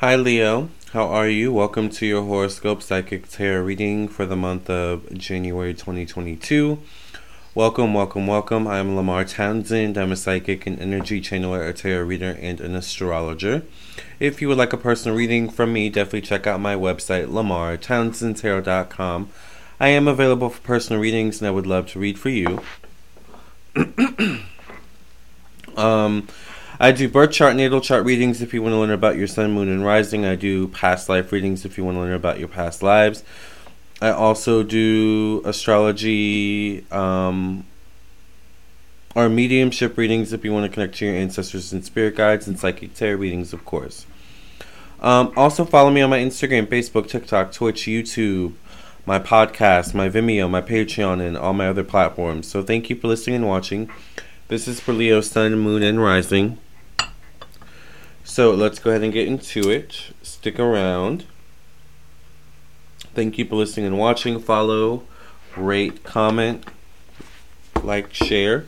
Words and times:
Hi, 0.00 0.14
Leo. 0.14 0.68
How 0.92 1.08
are 1.08 1.26
you? 1.26 1.52
Welcome 1.52 1.88
to 1.88 2.06
your 2.06 2.22
horoscope 2.22 2.82
psychic 2.82 3.28
tarot 3.28 3.64
reading 3.64 4.06
for 4.06 4.26
the 4.26 4.36
month 4.36 4.70
of 4.70 5.12
January 5.12 5.74
2022. 5.74 6.78
Welcome, 7.52 7.94
welcome, 7.94 8.28
welcome. 8.28 8.68
I'm 8.68 8.94
Lamar 8.94 9.24
Townsend. 9.24 9.98
I'm 9.98 10.12
a 10.12 10.16
psychic 10.16 10.68
and 10.68 10.78
energy 10.78 11.20
channeler, 11.20 11.68
a 11.68 11.72
tarot 11.72 12.04
reader, 12.04 12.38
and 12.40 12.60
an 12.60 12.76
astrologer. 12.76 13.64
If 14.20 14.40
you 14.40 14.46
would 14.46 14.58
like 14.58 14.72
a 14.72 14.76
personal 14.76 15.18
reading 15.18 15.50
from 15.50 15.72
me, 15.72 15.90
definitely 15.90 16.20
check 16.20 16.46
out 16.46 16.60
my 16.60 16.76
website, 16.76 17.26
lamartownsendtarot.com. 17.26 19.30
I 19.80 19.88
am 19.88 20.06
available 20.06 20.50
for 20.50 20.60
personal 20.60 21.02
readings, 21.02 21.40
and 21.40 21.48
I 21.48 21.50
would 21.50 21.66
love 21.66 21.88
to 21.88 21.98
read 21.98 22.20
for 22.20 22.28
you. 22.28 22.62
um, 25.76 26.28
I 26.80 26.92
do 26.92 27.08
birth 27.08 27.32
chart, 27.32 27.56
natal 27.56 27.80
chart 27.80 28.04
readings 28.04 28.40
if 28.40 28.54
you 28.54 28.62
want 28.62 28.72
to 28.72 28.76
learn 28.76 28.92
about 28.92 29.16
your 29.16 29.26
sun, 29.26 29.50
moon, 29.50 29.68
and 29.68 29.84
rising. 29.84 30.24
I 30.24 30.36
do 30.36 30.68
past 30.68 31.08
life 31.08 31.32
readings 31.32 31.64
if 31.64 31.76
you 31.76 31.84
want 31.84 31.96
to 31.96 32.00
learn 32.00 32.12
about 32.12 32.38
your 32.38 32.46
past 32.46 32.84
lives. 32.84 33.24
I 34.00 34.10
also 34.10 34.62
do 34.62 35.42
astrology 35.44 36.88
um, 36.92 37.66
or 39.16 39.28
mediumship 39.28 39.98
readings 39.98 40.32
if 40.32 40.44
you 40.44 40.52
want 40.52 40.70
to 40.70 40.72
connect 40.72 40.98
to 40.98 41.06
your 41.06 41.16
ancestors 41.16 41.72
and 41.72 41.84
spirit 41.84 42.14
guides, 42.14 42.46
and 42.46 42.56
psychic 42.56 42.94
tarot 42.94 43.16
readings, 43.16 43.52
of 43.52 43.64
course. 43.64 44.06
Um, 45.00 45.32
also, 45.36 45.64
follow 45.64 45.90
me 45.90 46.00
on 46.00 46.10
my 46.10 46.20
Instagram, 46.20 46.66
Facebook, 46.66 47.08
TikTok, 47.08 47.50
Twitch, 47.50 47.82
YouTube, 47.82 48.54
my 49.04 49.18
podcast, 49.18 49.94
my 49.94 50.08
Vimeo, 50.08 50.48
my 50.48 50.62
Patreon, 50.62 51.20
and 51.20 51.36
all 51.36 51.54
my 51.54 51.66
other 51.66 51.84
platforms. 51.84 52.46
So, 52.46 52.62
thank 52.62 52.88
you 52.88 52.94
for 52.94 53.08
listening 53.08 53.36
and 53.36 53.48
watching. 53.48 53.90
This 54.46 54.68
is 54.68 54.78
for 54.78 54.92
Leo, 54.92 55.20
Sun, 55.20 55.58
Moon, 55.58 55.82
and 55.82 56.00
Rising. 56.00 56.58
So 58.28 58.52
let's 58.52 58.78
go 58.78 58.90
ahead 58.90 59.02
and 59.02 59.12
get 59.12 59.26
into 59.26 59.70
it. 59.70 60.12
Stick 60.22 60.60
around. 60.60 61.24
Thank 63.14 63.38
you 63.38 63.46
for 63.46 63.56
listening 63.56 63.86
and 63.86 63.98
watching. 63.98 64.38
Follow, 64.38 65.02
rate, 65.56 66.04
comment, 66.04 66.64
like, 67.82 68.12
share. 68.12 68.66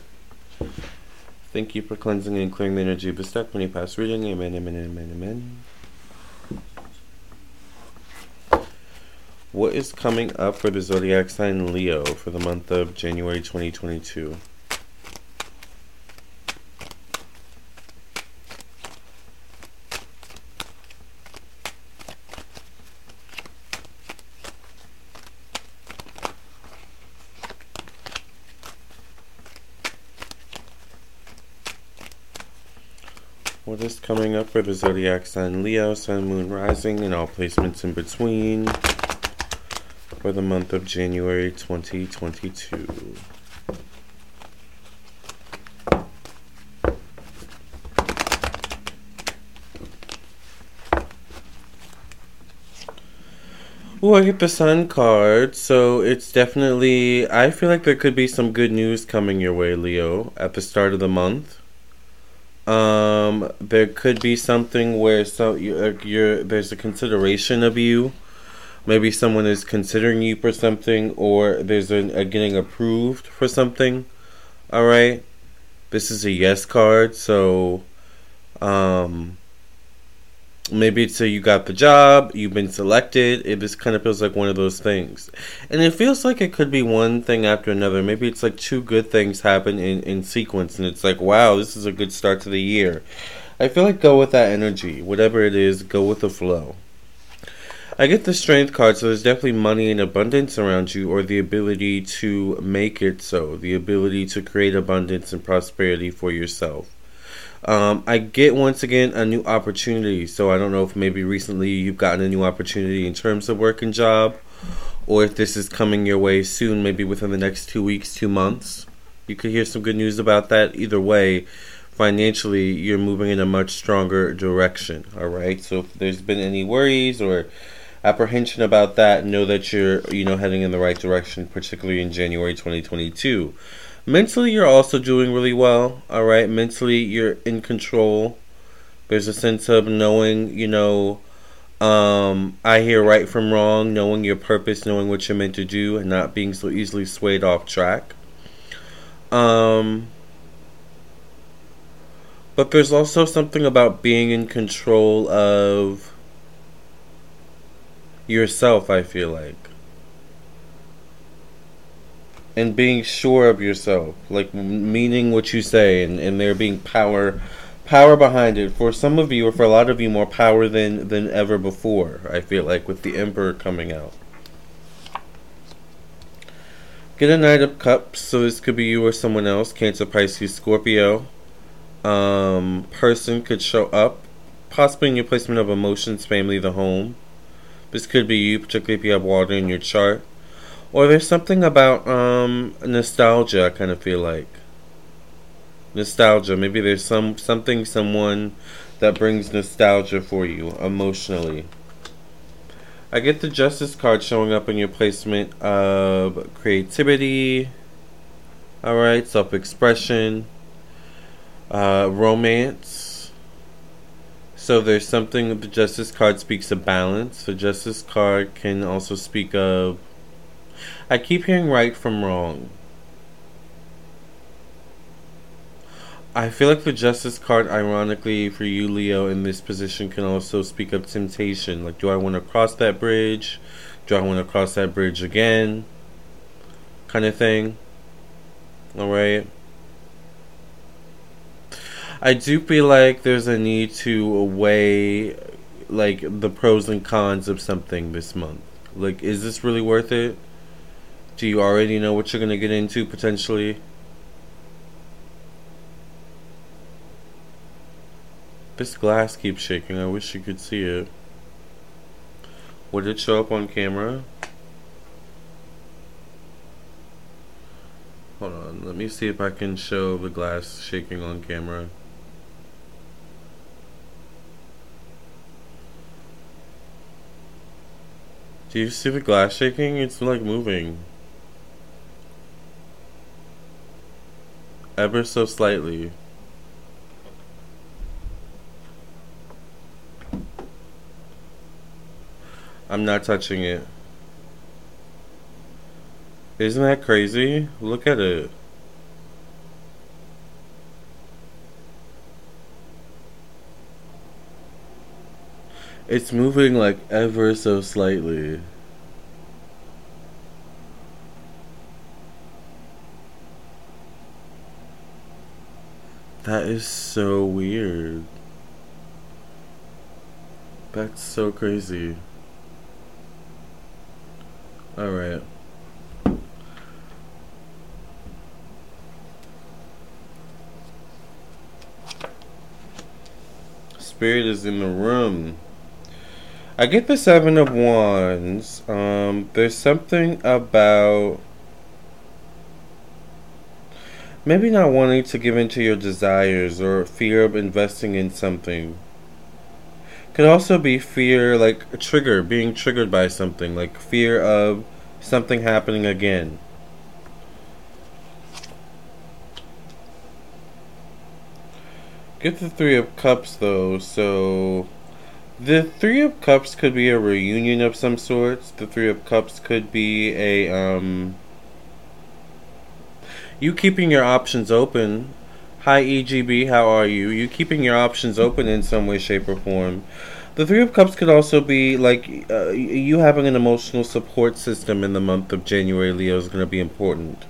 Thank 1.53 1.75
you 1.75 1.83
for 1.83 1.95
cleansing 1.95 2.37
and 2.37 2.51
clearing 2.51 2.75
the 2.75 2.81
energy 2.81 3.07
of 3.09 3.17
the 3.17 3.23
stuck 3.23 3.53
when 3.53 3.61
you 3.61 3.69
pass 3.69 3.97
reading. 3.99 4.25
Amen, 4.25 4.55
amen, 4.55 4.75
amen, 4.75 5.57
amen. 8.51 8.65
What 9.51 9.73
is 9.73 9.93
coming 9.93 10.35
up 10.37 10.55
for 10.55 10.71
the 10.71 10.81
zodiac 10.81 11.29
sign 11.29 11.71
Leo 11.71 12.03
for 12.03 12.31
the 12.31 12.39
month 12.39 12.71
of 12.71 12.95
January 12.95 13.39
2022? 13.39 14.37
What 33.71 33.79
is 33.83 34.01
coming 34.01 34.35
up 34.35 34.49
for 34.49 34.61
the 34.61 34.73
zodiac 34.73 35.25
sign 35.25 35.63
Leo, 35.63 35.93
Sun, 35.93 36.27
Moon, 36.27 36.49
Rising, 36.49 36.99
and 36.99 37.13
all 37.13 37.25
placements 37.25 37.85
in 37.85 37.93
between 37.93 38.67
for 40.19 40.33
the 40.33 40.41
month 40.41 40.73
of 40.73 40.83
January 40.83 41.51
2022? 41.51 43.15
Oh, 54.03 54.15
I 54.15 54.25
get 54.25 54.39
the 54.39 54.49
Sun 54.49 54.89
card, 54.89 55.55
so 55.55 56.01
it's 56.01 56.29
definitely. 56.29 57.25
I 57.31 57.51
feel 57.51 57.69
like 57.69 57.85
there 57.85 57.95
could 57.95 58.17
be 58.17 58.27
some 58.27 58.51
good 58.51 58.73
news 58.73 59.05
coming 59.05 59.39
your 59.39 59.53
way, 59.53 59.75
Leo, 59.75 60.33
at 60.35 60.55
the 60.55 60.61
start 60.61 60.91
of 60.91 60.99
the 60.99 61.07
month. 61.07 61.60
Um, 62.67 63.51
there 63.59 63.87
could 63.87 64.21
be 64.21 64.35
something 64.35 64.99
where 64.99 65.25
so 65.25 65.55
you, 65.55 65.75
uh, 65.77 65.93
you're 66.03 66.43
there's 66.43 66.71
a 66.71 66.75
consideration 66.75 67.63
of 67.63 67.77
you. 67.77 68.11
Maybe 68.85 69.11
someone 69.11 69.45
is 69.45 69.63
considering 69.63 70.21
you 70.21 70.35
for 70.35 70.51
something, 70.51 71.11
or 71.11 71.61
there's 71.61 71.91
a, 71.91 72.19
a 72.19 72.25
getting 72.25 72.55
approved 72.55 73.27
for 73.27 73.47
something. 73.47 74.05
All 74.71 74.85
right, 74.85 75.23
this 75.89 76.09
is 76.11 76.25
a 76.25 76.31
yes 76.31 76.65
card, 76.65 77.15
so 77.15 77.83
um, 78.61 79.37
maybe 80.71 81.03
it's 81.03 81.19
a 81.21 81.27
you 81.27 81.39
got 81.39 81.65
the 81.65 81.73
job, 81.73 82.31
you've 82.33 82.53
been 82.53 82.71
selected. 82.71 83.45
It 83.45 83.59
just 83.59 83.79
kind 83.79 83.95
of 83.95 84.03
feels 84.03 84.21
like 84.21 84.35
one 84.35 84.49
of 84.49 84.55
those 84.55 84.79
things, 84.79 85.29
and 85.69 85.81
it 85.81 85.93
feels 85.93 86.23
like 86.25 86.41
it 86.41 86.53
could 86.53 86.71
be 86.71 86.81
one 86.81 87.21
thing 87.21 87.45
after 87.45 87.71
another. 87.71 88.01
Maybe 88.01 88.27
it's 88.27 88.43
like 88.43 88.57
two 88.57 88.81
good 88.81 89.11
things 89.11 89.41
happen 89.41 89.79
in 89.79 90.01
in 90.03 90.23
sequence, 90.23 90.79
and 90.79 90.87
it's 90.87 91.03
like 91.03 91.19
wow, 91.21 91.55
this 91.55 91.75
is 91.75 91.85
a 91.85 91.91
good 91.91 92.11
start 92.11 92.41
to 92.41 92.49
the 92.49 92.61
year. 92.61 93.03
I 93.59 93.67
feel 93.67 93.83
like 93.83 94.01
go 94.01 94.17
with 94.17 94.31
that 94.31 94.51
energy, 94.51 95.01
whatever 95.01 95.41
it 95.41 95.53
is, 95.55 95.83
go 95.83 96.03
with 96.03 96.21
the 96.21 96.29
flow. 96.29 96.75
I 97.99 98.07
get 98.07 98.23
the 98.23 98.33
strength 98.33 98.73
card, 98.73 98.97
so 98.97 99.07
there's 99.07 99.21
definitely 99.21 99.51
money 99.51 99.91
and 99.91 99.99
abundance 99.99 100.57
around 100.57 100.95
you, 100.95 101.11
or 101.11 101.21
the 101.21 101.37
ability 101.37 102.01
to 102.01 102.55
make 102.61 103.01
it 103.01 103.21
so, 103.21 103.57
the 103.57 103.75
ability 103.75 104.25
to 104.27 104.41
create 104.41 104.73
abundance 104.73 105.33
and 105.33 105.43
prosperity 105.43 106.09
for 106.09 106.31
yourself. 106.31 106.89
Um, 107.63 108.03
I 108.07 108.17
get 108.17 108.55
once 108.55 108.81
again 108.81 109.13
a 109.13 109.25
new 109.25 109.43
opportunity. 109.43 110.25
So 110.27 110.51
I 110.51 110.57
don't 110.57 110.71
know 110.71 110.83
if 110.83 110.95
maybe 110.95 111.23
recently 111.23 111.69
you've 111.69 111.97
gotten 111.97 112.21
a 112.21 112.29
new 112.29 112.43
opportunity 112.43 113.05
in 113.05 113.13
terms 113.13 113.49
of 113.49 113.57
work 113.57 113.81
and 113.81 113.93
job, 113.93 114.35
or 115.05 115.23
if 115.23 115.35
this 115.35 115.55
is 115.55 115.69
coming 115.69 116.05
your 116.05 116.17
way 116.17 116.43
soon, 116.43 116.83
maybe 116.83 117.03
within 117.03 117.31
the 117.31 117.37
next 117.37 117.69
two 117.69 117.83
weeks, 117.83 118.13
two 118.13 118.29
months. 118.29 118.85
You 119.27 119.35
could 119.35 119.51
hear 119.51 119.65
some 119.65 119.81
good 119.81 119.95
news 119.95 120.19
about 120.19 120.49
that. 120.49 120.75
Either 120.75 120.99
way, 120.99 121.41
financially, 121.91 122.71
you're 122.71 122.97
moving 122.97 123.29
in 123.29 123.39
a 123.39 123.45
much 123.45 123.71
stronger 123.71 124.33
direction. 124.33 125.05
All 125.17 125.27
right. 125.27 125.61
So 125.61 125.79
if 125.79 125.93
there's 125.93 126.21
been 126.21 126.39
any 126.39 126.63
worries 126.63 127.21
or 127.21 127.47
apprehension 128.03 128.63
about 128.63 128.95
that, 128.95 129.25
know 129.25 129.45
that 129.45 129.71
you're 129.71 130.01
you 130.09 130.25
know 130.25 130.37
heading 130.37 130.63
in 130.63 130.71
the 130.71 130.79
right 130.79 130.97
direction, 130.97 131.47
particularly 131.47 132.01
in 132.01 132.11
January 132.11 132.53
2022. 132.53 133.53
Mentally, 134.05 134.51
you're 134.51 134.65
also 134.65 134.97
doing 134.97 135.31
really 135.31 135.53
well. 135.53 136.01
All 136.09 136.25
right, 136.25 136.49
mentally, 136.49 136.97
you're 136.97 137.37
in 137.45 137.61
control. 137.61 138.37
There's 139.07 139.27
a 139.27 139.33
sense 139.33 139.69
of 139.69 139.87
knowing, 139.87 140.57
you 140.57 140.67
know, 140.67 141.19
um, 141.79 142.57
I 142.63 142.81
hear 142.81 143.03
right 143.03 143.29
from 143.29 143.51
wrong, 143.51 143.93
knowing 143.93 144.23
your 144.23 144.35
purpose, 144.35 144.85
knowing 144.85 145.09
what 145.09 145.27
you're 145.27 145.37
meant 145.37 145.55
to 145.55 145.65
do, 145.65 145.97
and 145.97 146.09
not 146.09 146.33
being 146.33 146.53
so 146.53 146.69
easily 146.69 147.05
swayed 147.05 147.43
off 147.43 147.65
track. 147.65 148.15
Um, 149.31 150.07
but 152.55 152.71
there's 152.71 152.91
also 152.91 153.25
something 153.25 153.65
about 153.65 154.01
being 154.01 154.31
in 154.31 154.47
control 154.47 155.29
of 155.29 156.11
yourself, 158.27 158.89
I 158.89 159.03
feel 159.03 159.29
like 159.29 159.70
and 162.55 162.75
being 162.75 163.03
sure 163.03 163.49
of 163.49 163.61
yourself, 163.61 164.15
like 164.29 164.53
meaning 164.53 165.31
what 165.31 165.53
you 165.53 165.61
say, 165.61 166.03
and, 166.03 166.19
and 166.19 166.39
there 166.39 166.53
being 166.53 166.79
power, 166.79 167.41
power 167.85 168.17
behind 168.17 168.57
it. 168.57 168.71
For 168.71 168.91
some 168.91 169.19
of 169.19 169.31
you, 169.31 169.47
or 169.47 169.51
for 169.51 169.63
a 169.63 169.69
lot 169.69 169.89
of 169.89 170.01
you, 170.01 170.09
more 170.09 170.25
power 170.25 170.67
than 170.67 171.07
than 171.07 171.29
ever 171.29 171.57
before. 171.57 172.21
I 172.29 172.41
feel 172.41 172.63
like 172.63 172.87
with 172.87 173.03
the 173.03 173.17
Emperor 173.17 173.53
coming 173.53 173.91
out. 173.91 174.13
Get 177.17 177.29
a 177.29 177.37
Knight 177.37 177.61
of 177.61 177.77
Cups, 177.77 178.19
so 178.19 178.41
this 178.41 178.59
could 178.59 178.75
be 178.75 178.85
you 178.85 179.05
or 179.05 179.11
someone 179.11 179.45
else. 179.45 179.71
Cancer, 179.71 180.07
Pisces, 180.07 180.55
Scorpio. 180.55 181.27
Um, 182.03 182.87
person 182.89 183.43
could 183.43 183.61
show 183.61 183.85
up, 183.87 184.25
possibly 184.71 185.09
in 185.09 185.15
your 185.15 185.25
placement 185.25 185.59
of 185.59 185.69
emotions, 185.69 186.25
family, 186.25 186.57
the 186.57 186.71
home. 186.71 187.15
This 187.91 188.07
could 188.07 188.27
be 188.27 188.37
you, 188.37 188.57
particularly 188.57 188.95
if 188.95 189.05
you 189.05 189.11
have 189.11 189.21
water 189.21 189.53
in 189.53 189.69
your 189.69 189.77
chart. 189.77 190.23
Or 190.93 191.07
there's 191.07 191.27
something 191.27 191.63
about 191.63 192.07
um, 192.07 192.75
nostalgia. 192.85 193.67
I 193.67 193.69
kind 193.69 193.91
of 193.91 194.01
feel 194.01 194.19
like 194.19 194.47
nostalgia. 195.93 196.57
Maybe 196.57 196.81
there's 196.81 197.03
some 197.05 197.37
something, 197.37 197.85
someone 197.85 198.55
that 198.99 199.17
brings 199.17 199.53
nostalgia 199.53 200.21
for 200.21 200.45
you 200.45 200.71
emotionally. 200.71 201.65
I 203.11 203.19
get 203.19 203.41
the 203.41 203.49
Justice 203.49 203.95
card 203.95 204.23
showing 204.23 204.53
up 204.53 204.69
in 204.69 204.77
your 204.77 204.87
placement 204.87 205.59
of 205.61 206.49
creativity. 206.53 207.69
All 208.83 208.95
right, 208.95 209.27
self-expression, 209.27 210.45
uh, 211.69 212.09
romance. 212.11 213.31
So 214.55 214.81
there's 214.81 215.07
something. 215.07 215.59
The 215.59 215.67
Justice 215.67 216.11
card 216.11 216.39
speaks 216.39 216.71
of 216.71 216.85
balance. 216.85 217.43
The 217.43 217.53
Justice 217.53 218.01
card 218.01 218.55
can 218.55 218.83
also 218.83 219.15
speak 219.15 219.55
of 219.55 219.99
I 221.09 221.17
keep 221.17 221.45
hearing 221.45 221.67
right 221.67 221.95
from 221.95 222.23
wrong. 222.23 222.69
I 226.33 226.49
feel 226.49 226.69
like 226.69 226.85
the 226.85 226.93
Justice 226.93 227.37
card, 227.37 227.67
ironically, 227.67 228.47
for 228.47 228.63
you, 228.63 228.87
Leo, 228.87 229.27
in 229.27 229.43
this 229.43 229.59
position 229.59 230.09
can 230.09 230.23
also 230.23 230.61
speak 230.61 230.93
of 230.93 231.05
temptation. 231.05 231.83
Like, 231.83 231.97
do 231.97 232.09
I 232.09 232.15
want 232.15 232.35
to 232.35 232.41
cross 232.41 232.73
that 232.75 233.01
bridge? 233.01 233.59
Do 234.07 234.15
I 234.15 234.21
want 234.21 234.39
to 234.39 234.49
cross 234.49 234.75
that 234.75 234.93
bridge 234.93 235.21
again? 235.21 235.83
Kind 237.09 237.25
of 237.25 237.35
thing. 237.35 237.75
Alright. 238.97 239.47
I 242.21 242.33
do 242.33 242.61
feel 242.61 242.85
like 242.85 243.23
there's 243.23 243.47
a 243.47 243.59
need 243.59 243.93
to 243.95 244.43
weigh, 244.43 245.35
like, 245.89 246.21
the 246.21 246.49
pros 246.49 246.87
and 246.87 247.03
cons 247.03 247.49
of 247.49 247.59
something 247.59 248.13
this 248.13 248.37
month. 248.37 248.61
Like, 248.95 249.21
is 249.21 249.43
this 249.43 249.65
really 249.65 249.81
worth 249.81 250.13
it? 250.13 250.37
Do 251.37 251.47
you 251.47 251.61
already 251.61 251.97
know 251.97 252.13
what 252.13 252.31
you're 252.31 252.39
going 252.39 252.49
to 252.49 252.57
get 252.57 252.71
into 252.71 253.05
potentially? 253.05 253.77
This 258.77 258.97
glass 258.97 259.35
keeps 259.35 259.61
shaking. 259.61 259.97
I 259.97 260.07
wish 260.07 260.33
you 260.33 260.41
could 260.41 260.59
see 260.59 260.83
it. 260.83 261.07
Would 262.91 263.07
it 263.07 263.19
show 263.19 263.39
up 263.39 263.51
on 263.51 263.67
camera? 263.67 264.23
Hold 268.39 268.53
on. 268.53 268.85
Let 268.85 268.95
me 268.95 269.07
see 269.07 269.27
if 269.27 269.39
I 269.39 269.51
can 269.51 269.75
show 269.75 270.17
the 270.17 270.29
glass 270.29 270.81
shaking 270.81 271.21
on 271.21 271.43
camera. 271.43 271.89
Do 278.71 278.79
you 278.79 278.89
see 278.89 279.09
the 279.09 279.21
glass 279.21 279.53
shaking? 279.53 279.97
It's 279.97 280.21
like 280.21 280.41
moving. 280.41 280.97
Ever 284.97 285.23
so 285.23 285.45
slightly. 285.45 286.11
I'm 292.89 293.05
not 293.05 293.23
touching 293.23 293.63
it. 293.63 293.87
Isn't 296.59 296.83
that 296.83 297.01
crazy? 297.01 297.69
Look 297.79 298.05
at 298.05 298.19
it. 298.19 298.51
It's 306.09 306.33
moving 306.33 306.75
like 306.75 306.97
ever 307.09 307.55
so 307.55 307.79
slightly. 307.79 308.59
That 316.43 316.63
is 316.63 316.87
so 316.87 317.45
weird. 317.45 318.23
That's 320.91 321.21
so 321.21 321.51
crazy. 321.51 322.15
Alright. 324.97 325.43
Spirit 333.99 334.47
is 334.47 334.65
in 334.65 334.79
the 334.79 334.87
room. 334.87 335.57
I 336.75 336.87
get 336.87 337.05
the 337.05 337.17
Seven 337.17 337.59
of 337.59 337.71
Wands. 337.71 338.81
Um, 338.89 339.51
there's 339.53 339.77
something 339.77 340.41
about 340.43 341.39
maybe 344.45 344.69
not 344.69 344.91
wanting 344.91 345.23
to 345.23 345.37
give 345.37 345.55
in 345.57 345.67
to 345.69 345.83
your 345.83 345.95
desires 345.95 346.81
or 346.81 347.05
fear 347.05 347.43
of 347.43 347.55
investing 347.55 348.15
in 348.15 348.29
something. 348.29 348.97
Could 350.33 350.45
also 350.45 350.77
be 350.77 350.97
fear, 350.97 351.57
like 351.57 351.85
a 351.93 351.97
trigger, 351.97 352.41
being 352.41 352.73
triggered 352.73 353.11
by 353.11 353.27
something, 353.27 353.75
like 353.75 353.99
fear 353.99 354.41
of 354.41 354.85
something 355.19 355.61
happening 355.61 356.05
again. 356.05 356.57
Get 362.39 362.59
the 362.59 362.69
Three 362.69 362.95
of 362.95 363.15
Cups 363.17 363.55
though, 363.55 363.99
so 363.99 364.87
the 365.59 365.83
Three 365.83 366.21
of 366.21 366.41
Cups 366.41 366.73
could 366.73 366.95
be 366.95 367.09
a 367.09 367.19
reunion 367.19 367.81
of 367.81 367.95
some 367.95 368.17
sorts. 368.17 368.71
The 368.71 368.87
Three 368.87 369.09
of 369.09 369.25
Cups 369.25 369.59
could 369.59 369.91
be 369.91 370.33
a 370.33 370.71
um 370.71 371.35
you 373.61 373.73
keeping 373.73 374.11
your 374.11 374.25
options 374.25 374.69
open 374.69 375.33
Hi 375.83 376.03
EGB, 376.03 376.69
how 376.69 376.87
are 376.87 377.07
you? 377.07 377.29
You 377.29 377.47
keeping 377.47 377.83
your 377.83 377.97
options 377.97 378.37
open 378.37 378.67
in 378.67 378.83
some 378.83 379.07
way, 379.07 379.17
shape, 379.17 379.47
or 379.47 379.55
form. 379.55 380.03
The 380.53 380.63
Three 380.63 380.79
of 380.79 380.93
Cups 380.93 381.15
could 381.15 381.27
also 381.27 381.59
be 381.59 381.97
like 381.97 382.45
uh, 382.51 382.69
you 382.69 383.17
having 383.17 383.47
an 383.47 383.55
emotional 383.55 384.03
support 384.03 384.59
system 384.59 385.03
in 385.03 385.13
the 385.13 385.19
month 385.19 385.51
of 385.51 385.65
January. 385.65 386.11
Leo 386.13 386.37
is 386.37 386.49
going 386.49 386.59
to 386.59 386.67
be 386.67 386.79
important. 386.79 387.45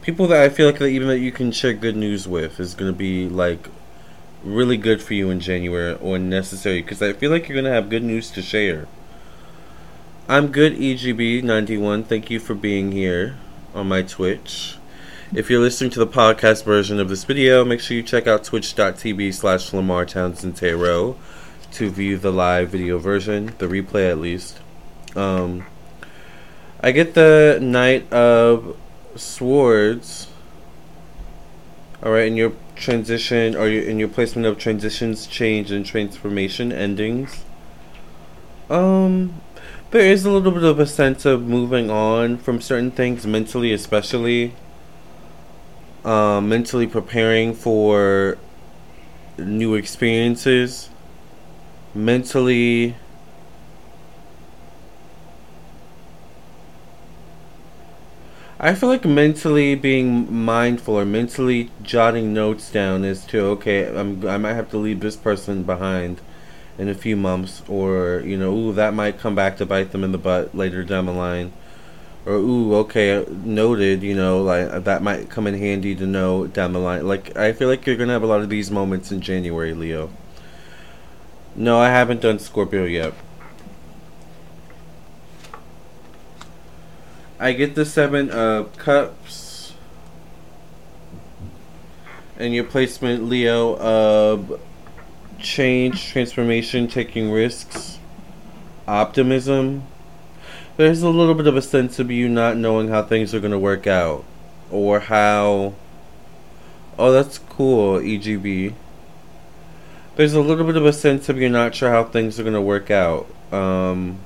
People 0.00 0.26
that 0.26 0.42
I 0.42 0.48
feel 0.48 0.66
like 0.66 0.80
that 0.80 0.88
even 0.88 1.06
that 1.06 1.20
you 1.20 1.30
can 1.30 1.52
share 1.52 1.72
good 1.74 1.94
news 1.94 2.26
with 2.26 2.58
is 2.58 2.74
going 2.74 2.90
to 2.90 2.98
be 2.98 3.28
like 3.28 3.68
really 4.42 4.76
good 4.76 5.00
for 5.00 5.14
you 5.14 5.30
in 5.30 5.38
January 5.38 5.94
or 5.94 6.18
necessary 6.18 6.82
because 6.82 7.00
I 7.00 7.12
feel 7.12 7.30
like 7.30 7.48
you're 7.48 7.54
going 7.54 7.66
to 7.66 7.70
have 7.70 7.88
good 7.88 8.02
news 8.02 8.32
to 8.32 8.42
share. 8.42 8.88
I'm 10.28 10.48
good, 10.48 10.74
EGB91. 10.74 12.06
Thank 12.06 12.30
you 12.30 12.40
for 12.40 12.56
being 12.56 12.90
here 12.90 13.36
on 13.76 13.86
my 13.86 14.02
Twitch. 14.02 14.78
If 15.34 15.48
you're 15.48 15.62
listening 15.62 15.90
to 15.92 15.98
the 15.98 16.06
podcast 16.06 16.62
version 16.62 17.00
of 17.00 17.08
this 17.08 17.24
video, 17.24 17.64
make 17.64 17.80
sure 17.80 17.96
you 17.96 18.02
check 18.02 18.26
out 18.26 18.44
twitch.tv 18.44 19.32
slash 19.32 19.72
Lamar 19.72 20.04
Townsend 20.04 20.58
Tarot 20.58 21.16
to 21.70 21.88
view 21.88 22.18
the 22.18 22.30
live 22.30 22.68
video 22.68 22.98
version, 22.98 23.54
the 23.56 23.66
replay 23.66 24.10
at 24.10 24.18
least. 24.18 24.58
Um, 25.16 25.64
I 26.80 26.92
get 26.92 27.14
the 27.14 27.58
Knight 27.62 28.12
of 28.12 28.76
Swords. 29.16 30.28
Alright, 32.02 32.26
in 32.26 32.36
your 32.36 32.52
transition, 32.76 33.56
or 33.56 33.68
in 33.68 33.98
your 33.98 34.08
placement 34.08 34.46
of 34.46 34.58
transitions, 34.58 35.26
change, 35.26 35.70
and 35.70 35.86
transformation 35.86 36.72
endings. 36.72 37.42
Um, 38.68 39.40
there 39.92 40.02
is 40.02 40.26
a 40.26 40.30
little 40.30 40.52
bit 40.52 40.62
of 40.62 40.78
a 40.78 40.84
sense 40.84 41.24
of 41.24 41.48
moving 41.48 41.88
on 41.88 42.36
from 42.36 42.60
certain 42.60 42.90
things, 42.90 43.26
mentally 43.26 43.72
especially 43.72 44.52
um, 46.04 46.48
mentally 46.48 46.86
preparing 46.86 47.54
for 47.54 48.38
new 49.38 49.74
experiences, 49.74 50.88
mentally 51.94 52.96
I 58.64 58.76
feel 58.76 58.88
like 58.88 59.04
mentally 59.04 59.74
being 59.74 60.32
mindful 60.32 60.96
or 60.96 61.04
mentally 61.04 61.70
jotting 61.82 62.32
notes 62.32 62.70
down 62.70 63.04
as 63.04 63.24
to 63.26 63.40
okay, 63.56 63.88
I'm 63.88 64.24
I 64.26 64.38
might 64.38 64.54
have 64.54 64.70
to 64.70 64.78
leave 64.78 65.00
this 65.00 65.16
person 65.16 65.64
behind 65.64 66.20
in 66.78 66.88
a 66.88 66.94
few 66.94 67.16
months, 67.16 67.62
or 67.68 68.22
you 68.24 68.36
know, 68.36 68.54
ooh, 68.54 68.72
that 68.72 68.94
might 68.94 69.18
come 69.18 69.34
back 69.34 69.56
to 69.56 69.66
bite 69.66 69.90
them 69.90 70.04
in 70.04 70.12
the 70.12 70.18
butt 70.18 70.54
later 70.54 70.84
down 70.84 71.06
the 71.06 71.12
line 71.12 71.52
or 72.24 72.34
ooh, 72.34 72.74
okay, 72.76 73.24
noted. 73.28 74.02
You 74.02 74.14
know, 74.14 74.42
like 74.42 74.68
uh, 74.68 74.80
that 74.80 75.02
might 75.02 75.28
come 75.28 75.46
in 75.46 75.58
handy 75.58 75.94
to 75.94 76.06
know 76.06 76.46
down 76.46 76.72
the 76.72 76.78
line. 76.78 77.06
Like 77.06 77.36
I 77.36 77.52
feel 77.52 77.68
like 77.68 77.86
you're 77.86 77.96
gonna 77.96 78.12
have 78.12 78.22
a 78.22 78.26
lot 78.26 78.40
of 78.40 78.48
these 78.48 78.70
moments 78.70 79.10
in 79.10 79.20
January, 79.20 79.74
Leo. 79.74 80.10
No, 81.54 81.78
I 81.78 81.88
haven't 81.88 82.20
done 82.20 82.38
Scorpio 82.38 82.84
yet. 82.84 83.12
I 87.38 87.52
get 87.52 87.74
the 87.74 87.84
seven 87.84 88.30
of 88.30 88.76
cups. 88.78 89.74
And 92.38 92.54
your 92.54 92.64
placement, 92.64 93.24
Leo, 93.24 93.76
of 93.76 94.60
change, 95.38 96.06
transformation, 96.06 96.88
taking 96.88 97.30
risks, 97.30 97.98
optimism 98.86 99.84
there's 100.76 101.02
a 101.02 101.08
little 101.08 101.34
bit 101.34 101.46
of 101.46 101.56
a 101.56 101.62
sense 101.62 101.98
of 101.98 102.10
you 102.10 102.28
not 102.28 102.56
knowing 102.56 102.88
how 102.88 103.02
things 103.02 103.34
are 103.34 103.40
going 103.40 103.52
to 103.52 103.58
work 103.58 103.86
out. 103.86 104.24
Or 104.70 105.00
how 105.00 105.74
oh 106.98 107.12
that's 107.12 107.38
cool 107.38 107.98
egb 107.98 108.74
there's 110.16 110.34
a 110.34 110.40
little 110.40 110.66
bit 110.66 110.76
of 110.76 110.84
a 110.84 110.92
sense 110.92 111.28
of 111.28 111.38
you're 111.38 111.48
not 111.48 111.74
sure 111.74 111.90
how 111.90 112.04
things 112.04 112.38
are 112.38 112.42
going 112.42 112.54
to 112.54 112.60
work 112.60 112.90
out. 112.90 113.26
Um, 113.50 114.18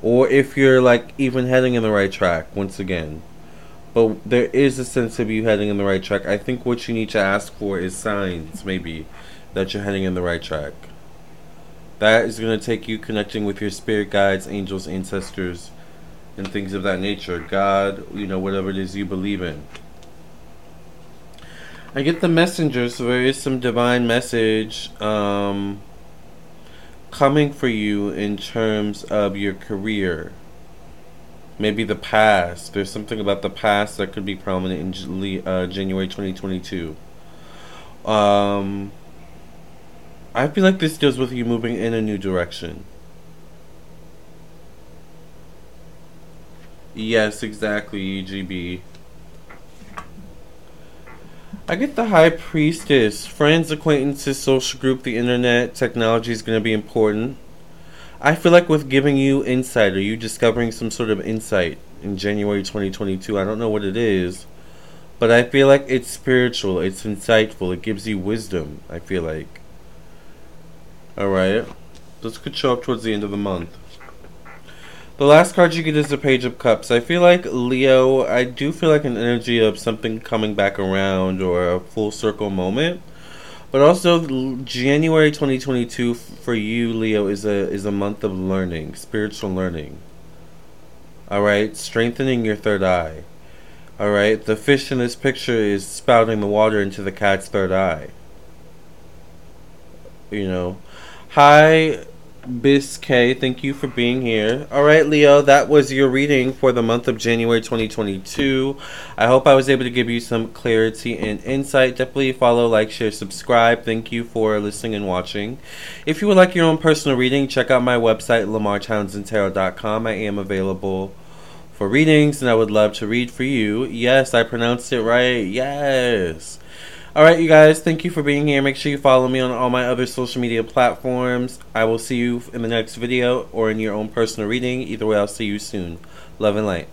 or 0.00 0.28
if 0.28 0.56
you're 0.56 0.80
like 0.80 1.12
even 1.18 1.46
heading 1.46 1.74
in 1.74 1.82
the 1.82 1.90
right 1.90 2.10
track 2.10 2.54
once 2.54 2.78
again. 2.78 3.22
But 3.94 4.28
there 4.28 4.46
is 4.46 4.78
a 4.78 4.84
sense 4.84 5.18
of 5.18 5.30
you 5.30 5.44
heading 5.44 5.68
in 5.68 5.76
the 5.76 5.84
right 5.84 6.02
track. 6.02 6.26
I 6.26 6.38
think 6.38 6.66
what 6.66 6.86
you 6.86 6.94
need 6.94 7.10
to 7.10 7.18
ask 7.18 7.52
for 7.54 7.78
is 7.78 7.96
signs 7.96 8.64
maybe 8.64 9.06
that 9.54 9.72
you're 9.74 9.84
heading 9.84 10.04
in 10.04 10.14
the 10.14 10.22
right 10.22 10.42
track 10.42 10.72
that 11.98 12.24
is 12.24 12.38
going 12.40 12.58
to 12.58 12.64
take 12.64 12.88
you 12.88 12.98
connecting 12.98 13.44
with 13.44 13.60
your 13.60 13.70
spirit 13.70 14.10
guides, 14.10 14.48
angels, 14.48 14.88
ancestors, 14.88 15.70
and 16.36 16.50
things 16.50 16.72
of 16.72 16.82
that 16.82 17.00
nature. 17.00 17.38
God, 17.38 18.04
you 18.14 18.26
know, 18.26 18.38
whatever 18.38 18.70
it 18.70 18.78
is 18.78 18.96
you 18.96 19.04
believe 19.04 19.42
in. 19.42 19.62
I 21.94 22.02
get 22.02 22.20
the 22.20 22.28
messenger, 22.28 22.88
so 22.88 23.04
there 23.04 23.22
is 23.22 23.40
some 23.40 23.60
divine 23.60 24.06
message 24.06 24.90
um, 25.00 25.80
coming 27.12 27.52
for 27.52 27.68
you 27.68 28.10
in 28.10 28.36
terms 28.36 29.04
of 29.04 29.36
your 29.36 29.54
career. 29.54 30.32
Maybe 31.56 31.84
the 31.84 31.94
past. 31.94 32.74
There's 32.74 32.90
something 32.90 33.20
about 33.20 33.42
the 33.42 33.50
past 33.50 33.96
that 33.98 34.12
could 34.12 34.24
be 34.24 34.34
prominent 34.34 35.06
in 35.06 35.46
uh, 35.46 35.68
January 35.68 36.08
2022. 36.08 36.96
Um, 38.04 38.90
I 40.36 40.48
feel 40.48 40.64
like 40.64 40.80
this 40.80 40.98
deals 40.98 41.16
with 41.16 41.30
you 41.30 41.44
moving 41.44 41.76
in 41.76 41.94
a 41.94 42.02
new 42.02 42.18
direction. 42.18 42.84
Yes, 46.92 47.44
exactly, 47.44 48.22
EGB. 48.22 48.80
I 51.68 51.76
get 51.76 51.94
the 51.94 52.06
high 52.06 52.30
priestess. 52.30 53.26
Friends, 53.26 53.70
acquaintances, 53.70 54.38
social 54.38 54.80
group, 54.80 55.04
the 55.04 55.16
internet, 55.16 55.76
technology 55.76 56.32
is 56.32 56.42
going 56.42 56.58
to 56.58 56.62
be 56.62 56.72
important. 56.72 57.36
I 58.20 58.34
feel 58.34 58.50
like 58.50 58.68
with 58.68 58.90
giving 58.90 59.16
you 59.16 59.44
insight, 59.44 59.92
are 59.92 60.00
you 60.00 60.16
discovering 60.16 60.72
some 60.72 60.90
sort 60.90 61.10
of 61.10 61.20
insight 61.20 61.78
in 62.02 62.16
January 62.16 62.62
2022? 62.62 63.38
I 63.38 63.44
don't 63.44 63.58
know 63.58 63.68
what 63.68 63.84
it 63.84 63.96
is, 63.96 64.46
but 65.20 65.30
I 65.30 65.44
feel 65.44 65.68
like 65.68 65.84
it's 65.86 66.10
spiritual, 66.10 66.80
it's 66.80 67.04
insightful, 67.04 67.72
it 67.72 67.82
gives 67.82 68.08
you 68.08 68.18
wisdom, 68.18 68.80
I 68.90 68.98
feel 68.98 69.22
like. 69.22 69.60
Alright, 71.16 71.66
this 72.22 72.38
could 72.38 72.56
show 72.56 72.72
up 72.72 72.82
towards 72.82 73.04
the 73.04 73.14
end 73.14 73.22
of 73.22 73.30
the 73.30 73.36
month. 73.36 73.76
The 75.16 75.24
last 75.24 75.54
card 75.54 75.74
you 75.74 75.84
get 75.84 75.96
is 75.96 76.08
the 76.08 76.18
Page 76.18 76.44
of 76.44 76.58
Cups. 76.58 76.90
I 76.90 76.98
feel 76.98 77.22
like 77.22 77.44
Leo, 77.44 78.26
I 78.26 78.42
do 78.42 78.72
feel 78.72 78.90
like 78.90 79.04
an 79.04 79.16
energy 79.16 79.60
of 79.60 79.78
something 79.78 80.18
coming 80.18 80.56
back 80.56 80.76
around 80.76 81.40
or 81.40 81.72
a 81.72 81.78
full 81.78 82.10
circle 82.10 82.50
moment. 82.50 83.00
But 83.70 83.80
also 83.80 84.26
January 84.64 85.30
2022 85.30 86.14
for 86.14 86.54
you 86.54 86.92
Leo 86.92 87.28
is 87.28 87.44
a 87.44 87.70
is 87.70 87.84
a 87.84 87.92
month 87.92 88.24
of 88.24 88.32
learning, 88.32 88.96
spiritual 88.96 89.54
learning. 89.54 89.98
All 91.30 91.42
right, 91.42 91.76
strengthening 91.76 92.44
your 92.44 92.56
third 92.56 92.82
eye. 92.82 93.22
All 94.00 94.10
right, 94.10 94.44
the 94.44 94.56
fish 94.56 94.90
in 94.90 94.98
this 94.98 95.14
picture 95.14 95.52
is 95.52 95.86
spouting 95.86 96.40
the 96.40 96.48
water 96.48 96.82
into 96.82 97.02
the 97.02 97.12
cat's 97.12 97.46
third 97.46 97.70
eye. 97.70 98.10
You 100.34 100.48
know, 100.48 100.76
hi 101.30 102.04
Biscay, 102.44 103.32
thank 103.32 103.64
you 103.64 103.72
for 103.72 103.86
being 103.86 104.20
here. 104.20 104.68
All 104.70 104.82
right, 104.82 105.06
Leo, 105.06 105.40
that 105.40 105.66
was 105.66 105.90
your 105.90 106.10
reading 106.10 106.52
for 106.52 106.72
the 106.72 106.82
month 106.82 107.08
of 107.08 107.16
January 107.16 107.62
2022. 107.62 108.76
I 109.16 109.26
hope 109.26 109.46
I 109.46 109.54
was 109.54 109.70
able 109.70 109.84
to 109.84 109.90
give 109.90 110.10
you 110.10 110.20
some 110.20 110.48
clarity 110.48 111.16
and 111.16 111.42
insight. 111.44 111.96
Definitely 111.96 112.32
follow, 112.32 112.66
like, 112.66 112.90
share, 112.90 113.10
subscribe. 113.10 113.84
Thank 113.84 114.12
you 114.12 114.24
for 114.24 114.60
listening 114.60 114.94
and 114.94 115.06
watching. 115.06 115.58
If 116.04 116.20
you 116.20 116.28
would 116.28 116.36
like 116.36 116.54
your 116.54 116.66
own 116.66 116.76
personal 116.76 117.16
reading, 117.16 117.48
check 117.48 117.70
out 117.70 117.82
my 117.82 117.96
website, 117.96 118.46
lamartownsendtarot.com. 118.46 120.06
I 120.06 120.12
am 120.12 120.38
available 120.38 121.14
for 121.72 121.88
readings, 121.88 122.42
and 122.42 122.50
I 122.50 122.54
would 122.54 122.70
love 122.70 122.92
to 122.94 123.06
read 123.06 123.30
for 123.30 123.44
you. 123.44 123.84
Yes, 123.84 124.34
I 124.34 124.42
pronounced 124.42 124.92
it 124.92 125.00
right. 125.00 125.46
Yes. 125.46 126.58
All 127.16 127.22
right, 127.22 127.38
you 127.38 127.46
guys, 127.46 127.78
thank 127.78 128.04
you 128.04 128.10
for 128.10 128.24
being 128.24 128.48
here. 128.48 128.60
Make 128.60 128.74
sure 128.74 128.90
you 128.90 128.98
follow 128.98 129.28
me 129.28 129.38
on 129.38 129.52
all 129.52 129.70
my 129.70 129.86
other 129.86 130.04
social 130.04 130.42
media 130.42 130.64
platforms. 130.64 131.60
I 131.72 131.84
will 131.84 132.00
see 132.00 132.16
you 132.16 132.42
in 132.52 132.62
the 132.62 132.68
next 132.68 132.96
video 132.96 133.48
or 133.52 133.70
in 133.70 133.78
your 133.78 133.94
own 133.94 134.08
personal 134.08 134.48
reading. 134.48 134.80
Either 134.80 135.06
way, 135.06 135.16
I'll 135.16 135.28
see 135.28 135.44
you 135.44 135.60
soon. 135.60 136.00
Love 136.40 136.56
and 136.56 136.66
light. 136.66 136.88